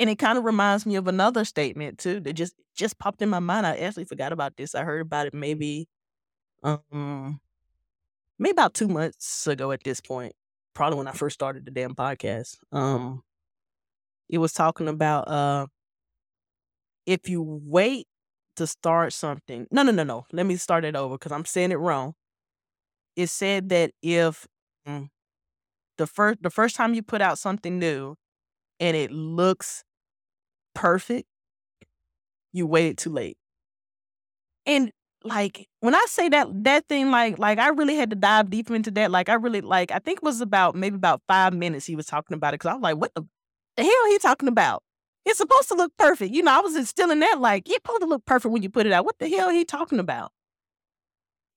And 0.00 0.08
it 0.08 0.18
kind 0.18 0.38
of 0.38 0.44
reminds 0.44 0.86
me 0.86 0.94
of 0.96 1.08
another 1.08 1.44
statement 1.44 1.98
too 1.98 2.20
that 2.20 2.34
just 2.34 2.54
just 2.76 2.98
popped 2.98 3.20
in 3.22 3.28
my 3.28 3.40
mind. 3.40 3.66
I 3.66 3.76
actually 3.78 4.04
forgot 4.04 4.32
about 4.32 4.56
this. 4.56 4.74
I 4.74 4.84
heard 4.84 5.00
about 5.02 5.26
it 5.26 5.34
maybe 5.34 5.88
um 6.62 7.40
maybe 8.38 8.52
about 8.52 8.74
two 8.74 8.88
months 8.88 9.46
ago 9.46 9.72
at 9.72 9.84
this 9.84 10.00
point. 10.00 10.32
Probably 10.74 10.98
when 10.98 11.08
I 11.08 11.12
first 11.12 11.34
started 11.34 11.64
the 11.66 11.70
damn 11.70 11.94
podcast. 11.94 12.56
Um 12.72 13.22
it 14.28 14.38
was 14.38 14.52
talking 14.52 14.88
about 14.88 15.28
uh 15.28 15.66
if 17.06 17.28
you 17.28 17.42
wait 17.42 18.06
to 18.56 18.66
start 18.66 19.12
something. 19.12 19.66
No, 19.70 19.82
no, 19.82 19.92
no, 19.92 20.02
no. 20.04 20.26
Let 20.32 20.46
me 20.46 20.56
start 20.56 20.84
it 20.84 20.96
over 20.96 21.14
because 21.16 21.32
I'm 21.32 21.44
saying 21.44 21.72
it 21.72 21.76
wrong. 21.76 22.14
It 23.16 23.28
said 23.28 23.68
that 23.70 23.92
if 24.02 24.46
mm, 24.86 25.08
the 25.98 26.06
first 26.06 26.42
the 26.42 26.50
first 26.50 26.76
time 26.76 26.94
you 26.94 27.02
put 27.02 27.20
out 27.20 27.38
something 27.38 27.78
new 27.78 28.16
and 28.80 28.96
it 28.96 29.10
looks 29.12 29.84
perfect, 30.78 31.28
you 32.52 32.66
waited 32.66 32.98
too 32.98 33.10
late. 33.10 33.36
And 34.64 34.92
like 35.24 35.68
when 35.80 35.96
I 35.96 36.04
say 36.08 36.28
that 36.28 36.46
that 36.64 36.86
thing 36.88 37.10
like 37.10 37.36
like 37.36 37.58
I 37.58 37.70
really 37.70 37.96
had 37.96 38.10
to 38.10 38.16
dive 38.16 38.48
deep 38.48 38.70
into 38.70 38.92
that. 38.92 39.10
Like 39.10 39.28
I 39.28 39.34
really 39.34 39.60
like 39.60 39.90
I 39.90 39.98
think 39.98 40.18
it 40.18 40.22
was 40.22 40.40
about 40.40 40.76
maybe 40.76 40.94
about 40.94 41.20
five 41.26 41.52
minutes 41.52 41.84
he 41.84 41.96
was 41.96 42.06
talking 42.06 42.36
about 42.36 42.54
it 42.54 42.60
because 42.60 42.70
I 42.70 42.74
was 42.74 42.82
like, 42.82 42.96
what 42.96 43.12
the, 43.14 43.26
the 43.76 43.82
hell 43.82 44.06
he 44.08 44.18
talking 44.18 44.48
about? 44.48 44.84
It's 45.24 45.38
supposed 45.38 45.68
to 45.68 45.74
look 45.74 45.92
perfect. 45.98 46.32
You 46.32 46.44
know, 46.44 46.56
I 46.56 46.60
was 46.60 46.74
just 46.74 46.90
still 46.90 47.10
in 47.10 47.18
that 47.20 47.40
like, 47.40 47.66
it's 47.66 47.74
supposed 47.74 48.02
to 48.02 48.06
look 48.06 48.24
perfect 48.24 48.52
when 48.52 48.62
you 48.62 48.70
put 48.70 48.86
it 48.86 48.92
out. 48.92 49.04
What 49.04 49.18
the 49.18 49.28
hell 49.28 49.50
he 49.50 49.64
talking 49.64 49.98
about? 49.98 50.30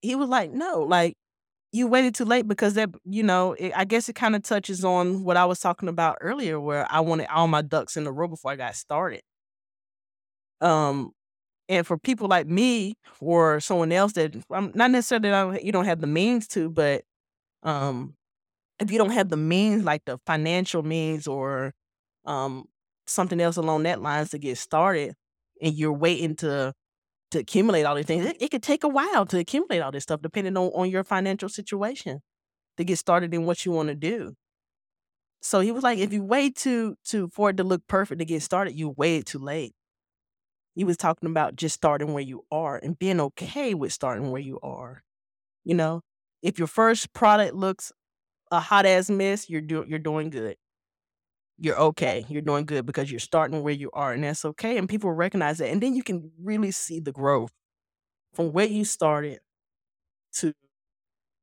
He 0.02 0.16
was 0.16 0.30
like, 0.30 0.52
no, 0.52 0.82
like 0.82 1.16
you 1.72 1.88
waited 1.88 2.16
too 2.16 2.26
late 2.26 2.48
because 2.48 2.74
that, 2.76 2.90
you 3.06 3.24
know, 3.24 3.54
it, 3.54 3.74
I 3.76 3.86
guess 3.86 4.10
it 4.10 4.14
kind 4.16 4.36
of 4.36 4.44
touches 4.44 4.84
on 4.84 5.24
what 5.24 5.38
I 5.38 5.46
was 5.46 5.60
talking 5.60 5.90
about 5.90 6.18
earlier, 6.22 6.60
where 6.60 6.86
I 6.92 7.00
wanted 7.02 7.28
all 7.30 7.48
my 7.48 7.62
ducks 7.62 7.98
in 7.98 8.06
a 8.08 8.12
row 8.12 8.28
before 8.28 8.52
I 8.52 8.56
got 8.58 8.76
started. 8.76 9.22
Um, 10.60 11.12
and 11.70 11.88
for 11.88 11.98
people 11.98 12.28
like 12.30 12.48
me 12.48 12.96
or 13.22 13.60
someone 13.62 13.92
else 13.92 14.14
that 14.14 14.36
I'm 14.52 14.72
not 14.76 14.92
necessarily 14.92 15.30
that 15.58 15.66
you 15.66 15.72
don't 15.72 15.86
have 15.86 16.02
the 16.02 16.08
means 16.08 16.48
to, 16.50 16.70
but 16.70 17.04
um, 17.64 18.16
if 18.80 18.92
you 18.92 18.98
don't 19.00 19.12
have 19.12 19.30
the 19.30 19.38
means, 19.38 19.84
like 19.84 20.06
the 20.06 20.20
financial 20.28 20.84
means 20.84 21.28
or 21.28 21.74
um 22.26 22.66
something 23.08 23.42
else 23.42 23.58
along 23.58 23.84
that 23.84 24.02
lines 24.02 24.32
to 24.32 24.40
get 24.40 24.58
started, 24.58 25.16
and 25.62 25.76
you're 25.76 25.94
waiting 25.94 26.36
to 26.38 26.74
to 27.32 27.40
accumulate 27.40 27.84
all 27.84 27.96
these 27.96 28.06
things, 28.06 28.26
it, 28.26 28.38
it 28.42 28.52
could 28.52 28.64
take 28.64 28.84
a 28.84 28.88
while 28.90 29.26
to 29.26 29.40
accumulate 29.40 29.80
all 29.80 29.92
this 29.92 30.04
stuff, 30.04 30.22
depending 30.22 30.58
on 30.58 30.68
on 30.70 30.90
your 30.90 31.04
financial 31.04 31.50
situation 31.50 32.22
to 32.78 32.84
get 32.84 32.98
started 32.98 33.34
in 33.34 33.46
what 33.46 33.66
you 33.66 33.72
want 33.72 33.90
to 33.90 33.96
do. 33.96 34.36
So 35.42 35.60
he 35.60 35.72
was 35.72 35.84
like, 35.84 35.98
if 36.00 36.14
you 36.14 36.24
wait 36.24 36.56
to 36.58 36.96
to 37.06 37.28
for 37.30 37.50
it 37.50 37.58
to 37.58 37.64
look 37.64 37.88
perfect 37.88 38.20
to 38.20 38.26
get 38.26 38.42
started, 38.44 38.76
you 38.76 38.94
wait 38.98 39.26
too 39.26 39.40
late. 39.40 39.74
He 40.76 40.84
was 40.84 40.98
talking 40.98 41.30
about 41.30 41.56
just 41.56 41.76
starting 41.76 42.14
where 42.14 42.24
you 42.24 42.46
are 42.52 42.78
and 42.78 42.98
being 42.98 43.20
okay 43.20 43.74
with 43.74 43.92
starting 43.92 44.32
where 44.32 44.42
you 44.42 44.60
are. 44.64 45.04
You 45.66 45.76
know, 45.76 46.02
if 46.42 46.58
your 46.60 46.68
first 46.68 47.14
product 47.14 47.56
looks 47.56 47.92
a 48.52 48.60
hot 48.60 48.86
ass 48.86 49.10
mess, 49.10 49.50
you're 49.50 49.62
do, 49.62 49.86
you're 49.88 50.00
doing 50.00 50.30
good. 50.30 50.56
You're 51.62 51.80
okay. 51.80 52.26
You're 52.28 52.42
doing 52.42 52.66
good 52.66 52.88
because 52.88 53.12
you're 53.12 53.20
starting 53.20 53.62
where 53.62 53.74
you 53.74 53.92
are, 53.94 54.14
and 54.14 54.24
that's 54.24 54.46
okay. 54.46 54.78
And 54.78 54.90
people 54.90 55.12
recognize 55.12 55.60
that, 55.60 55.70
and 55.70 55.82
then 55.82 55.96
you 55.96 56.04
can 56.04 56.32
really 56.42 56.72
see 56.72 57.00
the 57.00 57.12
growth 57.12 57.52
from 58.34 58.54
where 58.54 58.68
you 58.68 58.86
started 58.86 59.40
to 60.36 60.54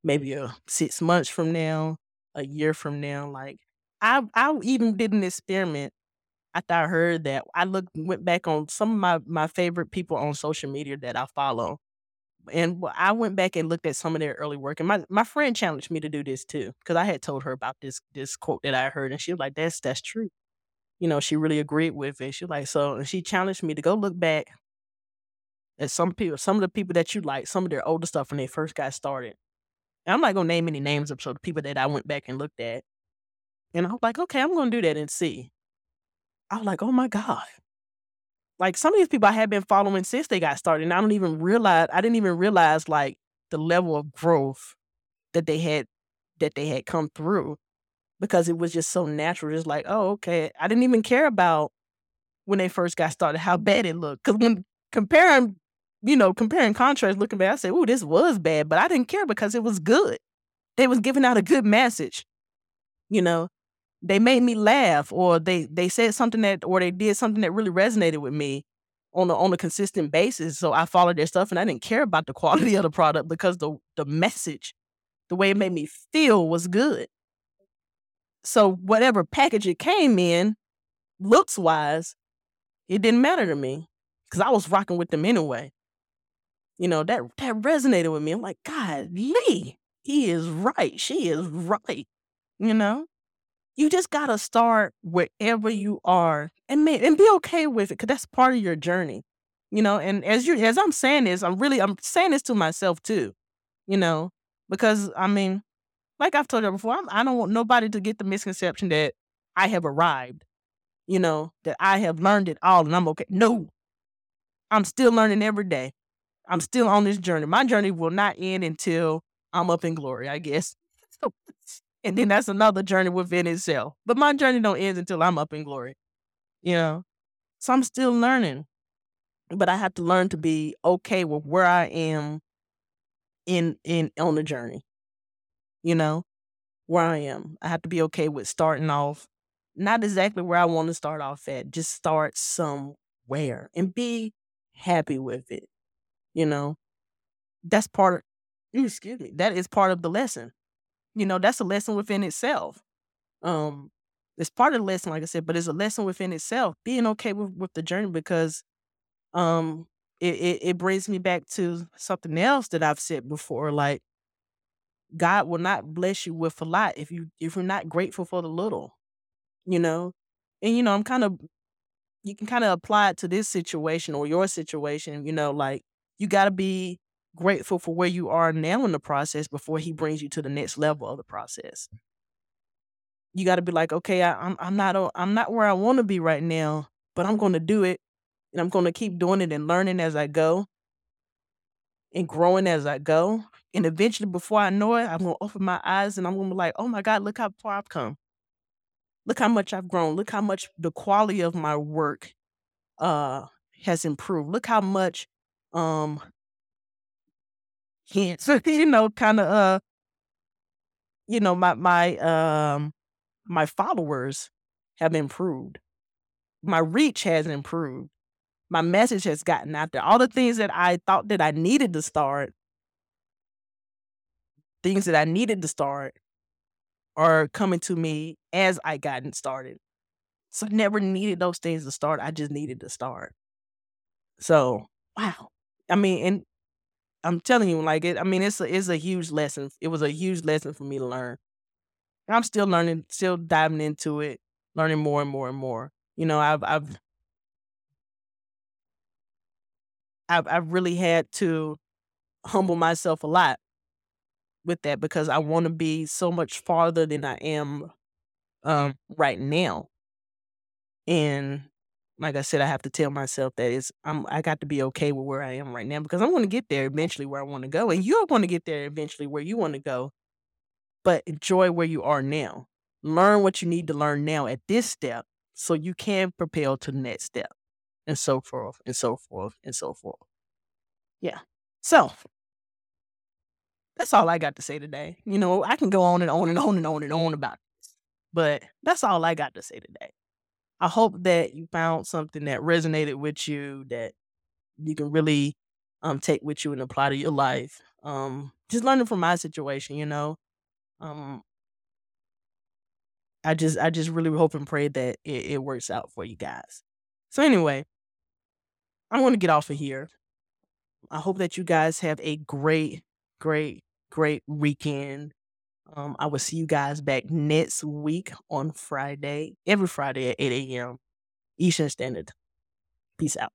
maybe 0.05 0.35
a 0.35 0.57
six 0.69 1.03
months 1.03 1.29
from 1.29 1.53
now, 1.53 1.97
a 2.35 2.47
year 2.47 2.75
from 2.75 3.01
now. 3.01 3.31
Like 3.31 3.59
I, 4.03 4.23
I 4.35 4.55
even 4.63 4.97
did 4.97 5.13
an 5.13 5.25
experiment 5.25 5.93
after 6.55 6.75
I 6.75 6.87
heard 6.89 7.25
that. 7.25 7.45
I 7.55 7.65
looked 7.65 7.91
went 7.97 8.25
back 8.25 8.49
on 8.49 8.69
some 8.69 8.93
of 8.93 8.99
my 8.99 9.21
my 9.27 9.47
favorite 9.49 9.91
people 9.93 10.17
on 10.19 10.35
social 10.35 10.71
media 10.73 10.97
that 10.99 11.17
I 11.17 11.27
follow, 11.35 11.79
and 12.53 12.83
I 12.95 13.13
went 13.13 13.37
back 13.37 13.57
and 13.57 13.69
looked 13.69 13.87
at 13.87 13.97
some 13.97 14.15
of 14.17 14.21
their 14.21 14.35
early 14.35 14.57
work. 14.57 14.81
And 14.81 14.89
my 14.89 15.05
my 15.09 15.25
friend 15.25 15.55
challenged 15.57 15.91
me 15.91 16.01
to 16.01 16.09
do 16.09 16.25
this 16.25 16.45
too 16.45 16.73
because 16.81 16.97
I 16.97 17.05
had 17.05 17.23
told 17.23 17.45
her 17.45 17.53
about 17.53 17.77
this 17.81 18.01
this 18.15 18.37
quote 18.37 18.63
that 18.65 18.75
I 18.75 18.91
heard, 18.91 19.13
and 19.13 19.21
she 19.21 19.33
was 19.33 19.39
like, 19.41 19.55
"That's 19.55 19.81
that's 19.81 20.01
true." 20.03 20.29
You 21.01 21.09
know, 21.09 21.21
she 21.21 21.37
really 21.37 21.61
agreed 21.61 21.93
with 21.93 22.21
it. 22.21 22.35
She 22.35 22.45
was 22.45 22.51
like, 22.51 22.67
so, 22.69 22.97
and 22.97 23.09
she 23.09 23.23
challenged 23.23 23.63
me 23.63 23.75
to 23.75 23.83
go 23.83 23.95
look 23.95 24.19
back 24.19 24.47
at 25.79 25.91
some 25.91 26.13
people, 26.15 26.39
some 26.39 26.57
of 26.57 26.61
the 26.61 26.69
people 26.69 26.95
that 26.95 27.15
you 27.15 27.21
like, 27.21 27.47
some 27.47 27.65
of 27.65 27.71
their 27.71 27.87
older 27.87 28.07
stuff 28.07 28.31
when 28.31 28.39
they 28.39 28.47
first 28.47 28.75
got 28.75 28.93
started. 28.95 29.35
And 30.07 30.15
I'm 30.15 30.21
not 30.21 30.35
gonna 30.35 30.49
name 30.49 30.69
any 30.69 30.81
names 30.81 31.11
of 31.11 31.23
so 31.23 31.33
the 31.35 31.41
people 31.41 31.63
that 31.63 31.79
I 31.79 31.87
went 31.87 32.09
back 32.09 32.25
and 32.29 32.39
looked 32.39 32.61
at. 32.61 32.85
And 33.75 33.87
I 33.87 33.91
was 33.91 34.01
like, 34.03 34.19
okay, 34.19 34.43
I'm 34.43 34.55
gonna 34.55 34.71
do 34.71 34.83
that 34.83 34.97
and 34.97 35.11
see. 35.11 35.51
I 36.51 36.59
was 36.59 36.67
like, 36.67 36.83
oh 36.83 36.93
my 36.93 37.09
God. 37.09 37.45
Like 38.59 38.77
some 38.77 38.93
of 38.93 38.99
these 38.99 39.09
people 39.09 39.29
I 39.29 39.33
had 39.33 39.51
been 39.51 39.63
following 39.63 40.05
since 40.05 40.27
they 40.27 40.41
got 40.41 40.59
started. 40.59 40.85
And 40.85 40.93
I 40.93 41.01
don't 41.01 41.13
even 41.13 41.39
realize 41.39 41.89
I 41.93 42.01
didn't 42.01 42.17
even 42.17 42.37
realize 42.37 42.89
like 42.89 43.17
the 43.51 43.59
level 43.59 43.97
of 43.97 44.13
growth 44.13 44.75
that 45.33 45.47
they 45.47 45.59
had 45.59 45.87
that 46.41 46.55
they 46.55 46.67
had 46.67 46.87
come 46.87 47.11
through 47.15 47.57
because 48.21 48.49
it 48.49 48.59
was 48.59 48.73
just 48.73 48.91
so 48.91 49.07
natural. 49.07 49.55
Just 49.55 49.67
like, 49.67 49.85
oh, 49.89 50.11
okay. 50.11 50.51
I 50.59 50.69
didn't 50.69 50.85
even 50.85 51.03
care 51.03 51.27
about 51.27 51.73
when 52.45 52.59
they 52.59 52.69
first 52.69 52.97
got 52.97 53.13
started 53.13 53.39
how 53.39 53.57
bad 53.57 53.87
it 53.87 53.97
looked. 53.97 54.25
Because 54.25 54.39
when 54.39 54.65
comparing, 54.91 55.57
you 56.03 56.17
know, 56.17 56.33
comparing 56.33 56.75
contrast, 56.75 57.19
looking 57.19 57.39
back, 57.39 57.53
I 57.53 57.57
said, 57.57 57.73
oh, 57.73 57.85
this 57.85 58.03
was 58.03 58.39
bad, 58.39 58.69
but 58.69 58.79
I 58.79 58.89
didn't 58.89 59.09
care 59.09 59.27
because 59.27 59.55
it 59.55 59.63
was 59.63 59.79
good. 59.79 60.19
They 60.77 60.87
was 60.87 61.01
giving 61.01 61.25
out 61.25 61.37
a 61.37 61.43
good 61.43 61.65
message. 61.65 62.25
You 63.11 63.23
know, 63.23 63.49
they 64.03 64.19
made 64.19 64.43
me 64.43 64.55
laugh, 64.55 65.13
or 65.13 65.39
they 65.39 65.67
they 65.71 65.89
said 65.89 66.15
something 66.15 66.43
that, 66.43 66.65
or 66.65 66.81
they 66.81 66.91
did 66.91 67.17
something 67.17 67.41
that 67.43 67.53
really 67.53 67.71
resonated 67.71 68.19
with 68.19 68.33
me 68.33 68.65
on 69.13 69.31
a 69.31 69.35
on 69.35 69.53
a 69.53 69.57
consistent 69.57 70.13
basis. 70.13 70.59
So 70.59 70.73
I 70.73 70.85
followed 70.85 71.17
their 71.17 71.27
stuff, 71.27 71.51
and 71.51 71.59
I 71.59 71.65
didn't 71.65 71.83
care 71.83 72.03
about 72.03 72.27
the 72.27 72.33
quality 72.35 72.75
of 72.77 72.83
the 72.83 72.91
product 72.91 73.29
because 73.29 73.59
the 73.59 73.77
the 73.97 74.05
message, 74.05 74.75
the 75.29 75.37
way 75.37 75.51
it 75.51 75.57
made 75.57 75.73
me 75.73 75.89
feel, 76.13 76.49
was 76.49 76.69
good. 76.69 77.09
So 78.45 78.73
whatever 78.73 79.25
package 79.25 79.67
it 79.67 79.79
came 79.79 80.19
in, 80.19 80.55
looks 81.21 81.59
wise, 81.59 82.15
it 82.89 83.03
didn't 83.03 83.21
matter 83.21 83.47
to 83.47 83.57
me 83.57 83.89
because 84.31 84.41
I 84.41 84.51
was 84.51 84.71
rocking 84.71 84.97
with 84.97 85.11
them 85.11 85.25
anyway. 85.25 85.73
You 86.79 86.89
know, 86.89 87.03
that 87.03 87.23
that 87.39 87.57
resonated 87.57 88.13
with 88.13 88.23
me. 88.23 88.33
I'm 88.33 88.41
like, 88.41 88.59
God, 88.65 89.09
Lee, 89.13 89.77
he 90.05 90.31
is 90.31 90.49
right. 90.49 90.99
She 91.01 91.29
is 91.29 91.47
right. 91.47 92.07
You 92.61 92.75
know? 92.75 93.07
You 93.79 93.89
just 93.89 94.11
gotta 94.11 94.39
start 94.39 94.93
wherever 95.05 95.71
you 95.71 96.01
are 96.05 96.51
and 96.69 96.87
and 96.89 97.17
be 97.17 97.31
okay 97.37 97.69
with 97.69 97.93
it 97.93 97.95
because 97.95 98.09
that's 98.09 98.27
part 98.27 98.55
of 98.55 98.61
your 98.61 98.75
journey. 98.75 99.23
You 99.71 99.83
know, 99.83 100.01
and 100.01 100.25
as 100.25 100.49
you 100.49 100.57
as 100.59 100.77
I'm 100.77 100.91
saying 100.91 101.25
this, 101.25 101.45
I'm 101.45 101.61
really 101.61 101.81
I'm 101.81 101.95
saying 102.01 102.33
this 102.33 102.43
to 102.43 102.57
myself 102.57 103.01
too. 103.05 103.35
You 103.87 103.97
know, 103.97 104.31
because 104.69 105.13
I 105.17 105.29
mean, 105.29 105.63
like 106.19 106.35
I've 106.35 106.49
told 106.49 106.65
you 106.65 106.73
before, 106.73 106.97
I'm, 106.97 107.09
I 107.09 107.21
do 107.21 107.27
not 107.27 107.37
want 107.37 107.53
nobody 107.53 107.89
to 107.89 108.01
get 108.01 108.19
the 108.19 108.25
misconception 108.25 108.89
that 108.89 109.15
I 109.55 109.69
have 109.69 109.85
arrived, 109.85 110.45
you 111.07 111.21
know, 111.21 111.53
that 111.63 111.77
I 111.79 111.99
have 111.99 112.19
learned 112.19 112.49
it 112.49 112.59
all 112.61 112.85
and 112.85 112.97
I'm 112.97 113.07
okay. 113.09 113.27
No, 113.29 113.69
I'm 114.73 114.85
still 114.85 115.13
learning 115.13 115.41
every 115.41 115.65
day. 115.65 115.93
I'm 116.49 116.61
still 116.61 116.89
on 116.89 117.05
this 117.05 117.19
journey. 117.19 117.47
My 117.47 117.65
journey 117.65 117.93
will 117.93 118.11
not 118.11 118.35
end 118.39 118.65
until 118.65 119.23
I'm 119.53 119.71
up 119.71 119.85
in 119.85 119.95
glory, 119.95 120.29
I 120.29 120.39
guess. 120.41 120.75
and 122.05 122.17
then 122.17 122.29
that's 122.29 122.49
another 122.49 122.83
journey 122.83 123.11
within 123.11 123.47
itself. 123.47 123.95
But 124.07 124.17
my 124.17 124.33
journey 124.35 124.61
don't 124.61 124.79
end 124.79 124.99
until 124.99 125.23
I'm 125.23 125.39
up 125.39 125.53
in 125.53 125.65
glory, 125.65 125.95
you 126.63 126.75
know. 126.75 127.05
So 127.61 127.73
I'm 127.73 127.85
still 127.85 128.13
learning, 128.13 128.67
but 129.51 129.69
I 129.69 129.77
have 129.77 129.95
to 129.95 130.03
learn 130.03 130.29
to 130.31 130.39
be 130.39 130.77
okay 130.85 131.25
with 131.25 131.45
where 131.47 131.67
I 131.67 131.87
am 131.87 132.41
in 133.47 133.77
in 133.85 134.11
on 134.19 134.35
the 134.35 134.43
journey 134.43 134.83
you 135.83 135.95
know, 135.95 136.25
where 136.87 137.05
I 137.05 137.19
am. 137.19 137.57
I 137.63 137.69
have 137.69 137.83
to 137.83 137.89
be 137.89 138.03
okay 138.03 138.29
with 138.29 138.49
starting 138.49 138.91
off 138.91 139.27
not 139.77 140.05
exactly 140.05 140.43
where 140.43 140.59
I 140.59 140.65
want 140.67 140.89
to 140.89 140.95
start 140.95 141.21
off 141.21 141.49
at, 141.49 141.71
just 141.71 141.93
start 141.93 142.37
somewhere 142.37 143.71
and 143.77 143.95
be 143.95 144.33
happy 144.75 145.19
with 145.19 145.51
it. 145.53 145.65
You 146.35 146.47
know, 146.47 146.77
that's 147.65 147.87
part 147.89 148.25
of, 148.75 148.85
excuse 148.85 149.21
me, 149.21 149.33
that 149.37 149.57
is 149.57 149.67
part 149.69 149.93
of 149.93 150.03
the 150.03 150.11
lesson. 150.11 150.53
You 151.19 151.27
know, 151.27 151.39
that's 151.39 151.61
a 151.61 151.65
lesson 151.65 151.97
within 151.97 152.23
itself. 152.25 152.83
Um, 153.43 153.91
it's 154.39 154.51
part 154.51 154.75
of 154.75 154.81
the 154.81 154.85
lesson, 154.87 155.11
like 155.11 155.23
I 155.23 155.27
said, 155.27 155.47
but 155.47 155.57
it's 155.57 155.69
a 155.69 155.73
lesson 155.73 156.05
within 156.05 156.33
itself. 156.33 156.77
Being 156.85 157.07
okay 157.09 157.33
with, 157.35 157.53
with 157.57 157.73
the 157.75 157.83
journey 157.83 158.11
because 158.11 158.63
um 159.35 159.87
it, 160.21 160.35
it 160.37 160.59
it 160.63 160.79
brings 160.79 161.09
me 161.09 161.19
back 161.19 161.47
to 161.49 161.87
something 161.97 162.39
else 162.39 162.69
that 162.69 162.83
I've 162.83 163.01
said 163.01 163.29
before. 163.29 163.73
Like 163.73 164.03
God 165.17 165.49
will 165.49 165.59
not 165.59 165.95
bless 165.95 166.27
you 166.27 166.35
with 166.35 166.61
a 166.61 166.65
lot 166.65 166.95
if 166.97 167.11
you 167.11 167.29
if 167.41 167.57
you're 167.57 167.65
not 167.65 167.89
grateful 167.89 168.25
for 168.25 168.43
the 168.43 168.49
little, 168.49 168.97
you 169.67 169.79
know? 169.79 170.13
And 170.63 170.77
you 170.77 170.83
know, 170.83 170.95
I'm 170.95 171.05
kind 171.05 171.25
of 171.25 171.39
you 172.25 172.37
can 172.37 172.47
kind 172.47 172.65
of 172.65 172.73
apply 172.73 173.11
it 173.11 173.19
to 173.19 173.29
this 173.29 173.49
situation 173.49 174.15
or 174.15 174.27
your 174.27 174.49
situation, 174.49 175.27
you 175.27 175.33
know, 175.33 175.53
like 175.53 175.83
you 176.19 176.27
gotta 176.29 176.51
be 176.53 176.99
grateful 177.39 177.79
for 177.79 177.95
where 177.95 178.09
you 178.09 178.29
are 178.29 178.53
now 178.53 178.85
in 178.85 178.93
the 178.93 179.01
process 179.01 179.49
before 179.49 179.79
he 179.79 179.93
brings 179.93 180.23
you 180.23 180.29
to 180.31 180.43
the 180.43 180.49
next 180.49 180.77
level 180.77 181.09
of 181.09 181.17
the 181.17 181.25
process. 181.25 181.89
You 183.35 183.45
gotta 183.45 183.63
be 183.63 183.73
like, 183.73 183.93
okay, 183.93 184.23
I, 184.23 184.35
I'm 184.35 184.57
I'm 184.59 184.77
not 184.77 185.13
I'm 185.15 185.35
not 185.35 185.53
where 185.53 185.67
I 185.67 185.73
want 185.73 185.99
to 185.99 186.03
be 186.03 186.21
right 186.21 186.43
now, 186.43 186.89
but 187.15 187.27
I'm 187.27 187.37
gonna 187.37 187.61
do 187.61 187.85
it, 187.85 188.01
and 188.53 188.61
I'm 188.61 188.69
gonna 188.69 188.93
keep 188.93 189.19
doing 189.19 189.41
it 189.41 189.53
and 189.53 189.69
learning 189.69 190.01
as 190.01 190.17
I 190.17 190.27
go 190.27 190.67
and 192.15 192.29
growing 192.29 192.67
as 192.67 192.87
I 192.87 192.99
go. 192.99 193.45
And 193.75 193.87
eventually, 193.87 194.29
before 194.29 194.61
I 194.61 194.71
know 194.71 194.97
it, 194.97 195.05
I'm 195.05 195.19
gonna 195.19 195.35
open 195.41 195.63
my 195.65 195.81
eyes 195.85 196.19
and 196.19 196.27
I'm 196.27 196.37
gonna 196.37 196.49
be 196.49 196.55
like, 196.57 196.75
oh 196.77 196.89
my 196.89 197.03
God, 197.03 197.23
look 197.23 197.39
how 197.39 197.51
far 197.63 197.75
I've 197.75 197.89
come. 197.89 198.17
Look 199.27 199.39
how 199.39 199.49
much 199.49 199.73
I've 199.75 199.89
grown. 199.89 200.17
Look 200.17 200.31
how 200.31 200.41
much 200.41 200.69
the 200.79 200.91
quality 200.91 201.43
of 201.43 201.55
my 201.55 201.77
work 201.77 202.33
uh 202.99 203.47
has 203.85 204.05
improved. 204.05 204.51
Look 204.51 204.67
how 204.67 204.81
much 204.81 205.29
um 205.73 206.21
hints, 208.09 208.49
you 208.67 208.87
know, 208.87 209.11
kind 209.11 209.41
of 209.41 209.47
uh, 209.47 209.81
you 211.27 211.41
know, 211.41 211.55
my 211.55 211.75
my 211.75 212.17
um 212.19 212.93
my 213.47 213.67
followers 213.67 214.51
have 214.99 215.15
improved. 215.15 215.79
My 216.63 216.79
reach 216.79 217.25
has 217.25 217.47
improved. 217.47 218.11
My 218.71 218.83
message 218.83 219.25
has 219.25 219.43
gotten 219.43 219.75
out 219.75 219.93
there. 219.93 220.03
All 220.03 220.19
the 220.19 220.29
things 220.29 220.59
that 220.59 220.75
I 220.75 220.99
thought 221.07 221.29
that 221.29 221.41
I 221.41 221.53
needed 221.53 221.93
to 221.95 222.03
start, 222.03 222.55
things 224.83 225.05
that 225.07 225.15
I 225.15 225.25
needed 225.25 225.63
to 225.63 225.69
start 225.69 226.15
are 227.17 227.49
coming 227.49 227.81
to 227.81 227.97
me 227.97 228.37
as 228.53 228.79
I 228.85 228.97
gotten 228.97 229.33
started. 229.33 229.79
So 230.51 230.67
I 230.67 230.71
never 230.71 231.01
needed 231.01 231.41
those 231.41 231.59
things 231.59 231.85
to 231.85 231.91
start. 231.93 232.21
I 232.23 232.31
just 232.31 232.51
needed 232.51 232.81
to 232.81 232.89
start. 232.89 233.35
So 234.41 234.87
wow. 235.17 235.49
I 235.91 235.97
mean, 235.97 236.25
and 236.27 236.43
I'm 237.25 237.41
telling 237.41 237.69
you, 237.69 237.81
like 237.83 238.05
it. 238.05 238.19
I 238.19 238.23
mean, 238.25 238.43
it's 238.43 238.61
a, 238.61 238.65
it's 238.75 238.89
a 238.89 238.97
huge 238.97 239.31
lesson. 239.31 239.71
It 239.81 239.89
was 239.89 240.03
a 240.03 240.11
huge 240.11 240.45
lesson 240.45 240.73
for 240.75 240.85
me 240.85 240.99
to 240.99 241.05
learn. 241.07 241.37
And 242.29 242.37
I'm 242.37 242.45
still 242.45 242.67
learning, 242.67 243.07
still 243.11 243.37
diving 243.37 243.81
into 243.81 244.21
it, 244.21 244.41
learning 244.75 244.99
more 244.99 245.23
and 245.23 245.31
more 245.31 245.49
and 245.49 245.57
more. 245.59 245.93
You 246.17 246.27
know, 246.27 246.41
I've 246.41 246.65
I've 246.65 246.99
I've 250.29 250.47
I've 250.47 250.73
really 250.73 250.97
had 250.97 251.31
to 251.33 251.79
humble 252.47 252.77
myself 252.77 253.25
a 253.25 253.29
lot 253.29 253.61
with 254.65 254.83
that 254.83 255.01
because 255.01 255.29
I 255.29 255.39
want 255.39 255.65
to 255.65 255.71
be 255.71 256.07
so 256.07 256.31
much 256.31 256.61
farther 256.61 257.07
than 257.07 257.25
I 257.25 257.35
am 257.37 257.93
um 258.65 258.97
right 259.17 259.41
now. 259.41 259.89
And 261.07 261.63
like 262.19 262.37
I 262.37 262.43
said, 262.43 262.61
I 262.61 262.67
have 262.67 262.83
to 262.83 262.91
tell 262.91 263.11
myself 263.11 263.55
that 263.57 263.71
it's 263.71 263.93
I'm 264.05 264.27
I 264.29 264.43
got 264.43 264.61
to 264.61 264.67
be 264.67 264.83
okay 264.85 265.13
with 265.13 265.25
where 265.25 265.43
I 265.43 265.53
am 265.53 265.75
right 265.75 265.87
now 265.87 266.01
because 266.01 266.21
I'm 266.21 266.31
going 266.31 266.43
to 266.43 266.49
get 266.49 266.69
there 266.69 266.87
eventually 266.87 267.27
where 267.27 267.41
I 267.41 267.45
want 267.45 267.63
to 267.63 267.69
go, 267.69 267.91
and 267.91 268.05
you're 268.05 268.27
going 268.27 268.43
to 268.43 268.49
get 268.49 268.65
there 268.65 268.87
eventually 268.87 269.27
where 269.27 269.43
you 269.43 269.57
want 269.57 269.75
to 269.75 269.79
go. 269.79 270.13
But 271.05 271.23
enjoy 271.27 271.71
where 271.71 271.87
you 271.87 272.03
are 272.03 272.23
now. 272.23 272.67
Learn 273.03 273.43
what 273.43 273.63
you 273.63 273.69
need 273.69 273.87
to 273.87 273.95
learn 273.95 274.25
now 274.25 274.47
at 274.47 274.61
this 274.67 274.87
step, 274.87 275.27
so 275.55 275.75
you 275.75 275.95
can 275.95 276.33
propel 276.37 276.77
to 276.79 276.91
the 276.91 276.99
next 276.99 277.25
step, 277.25 277.53
and 278.07 278.19
so 278.19 278.41
forth, 278.41 278.81
and 278.85 278.97
so 278.97 279.17
forth, 279.17 279.55
and 279.63 279.75
so 279.75 279.95
forth. 279.95 280.19
Yeah. 281.21 281.39
So 281.81 282.13
that's 283.97 284.13
all 284.13 284.29
I 284.29 284.39
got 284.39 284.57
to 284.57 284.63
say 284.63 284.79
today. 284.79 285.19
You 285.25 285.39
know, 285.39 285.65
I 285.65 285.77
can 285.77 285.91
go 285.91 286.03
on 286.03 286.23
and 286.23 286.31
on 286.31 286.49
and 286.49 286.59
on 286.59 286.77
and 286.77 286.87
on 286.87 287.03
and 287.05 287.13
on 287.13 287.33
about 287.33 287.59
this, 287.81 287.95
but 288.33 288.63
that's 288.83 289.05
all 289.05 289.25
I 289.25 289.35
got 289.35 289.55
to 289.55 289.63
say 289.63 289.79
today. 289.79 290.11
I 290.81 290.89
hope 290.89 291.15
that 291.23 291.55
you 291.55 291.67
found 291.73 292.07
something 292.07 292.45
that 292.45 292.61
resonated 292.61 293.15
with 293.17 293.49
you 293.49 293.85
that 293.89 294.13
you 294.79 294.95
can 294.95 295.11
really 295.11 295.57
um 296.03 296.21
take 296.21 296.43
with 296.43 296.65
you 296.65 296.73
and 296.73 296.83
apply 296.83 297.11
to 297.11 297.17
your 297.17 297.33
life. 297.33 297.81
Um 298.05 298.53
just 298.71 298.85
learning 298.85 299.07
from 299.07 299.21
my 299.21 299.37
situation, 299.37 299.97
you 299.97 300.07
know. 300.07 300.37
Um 301.01 301.43
I 303.45 303.55
just 303.55 303.79
I 303.79 303.91
just 303.91 304.11
really 304.11 304.31
hope 304.37 304.55
and 304.55 304.67
pray 304.67 304.89
that 304.89 305.17
it, 305.25 305.47
it 305.53 305.63
works 305.63 305.91
out 305.91 306.11
for 306.13 306.25
you 306.25 306.37
guys. 306.37 306.83
So 307.31 307.43
anyway, 307.43 307.85
I'm 309.11 309.23
gonna 309.23 309.37
get 309.37 309.51
off 309.51 309.71
of 309.71 309.77
here. 309.79 310.11
I 311.11 311.21
hope 311.21 311.39
that 311.39 311.57
you 311.57 311.65
guys 311.65 312.01
have 312.01 312.21
a 312.23 312.37
great, 312.37 313.03
great, 313.41 313.85
great 314.11 314.43
weekend. 314.47 315.33
Um, 315.95 316.17
I 316.19 316.27
will 316.27 316.39
see 316.39 316.57
you 316.57 316.67
guys 316.67 317.01
back 317.01 317.31
next 317.31 317.83
week 317.83 318.33
on 318.51 318.73
Friday, 318.73 319.57
every 319.67 319.87
Friday 319.89 320.31
at 320.31 320.37
8 320.39 320.77
a.m. 320.77 320.99
Eastern 321.59 321.89
Standard. 321.91 322.31
Peace 323.19 323.37
out. 323.37 323.53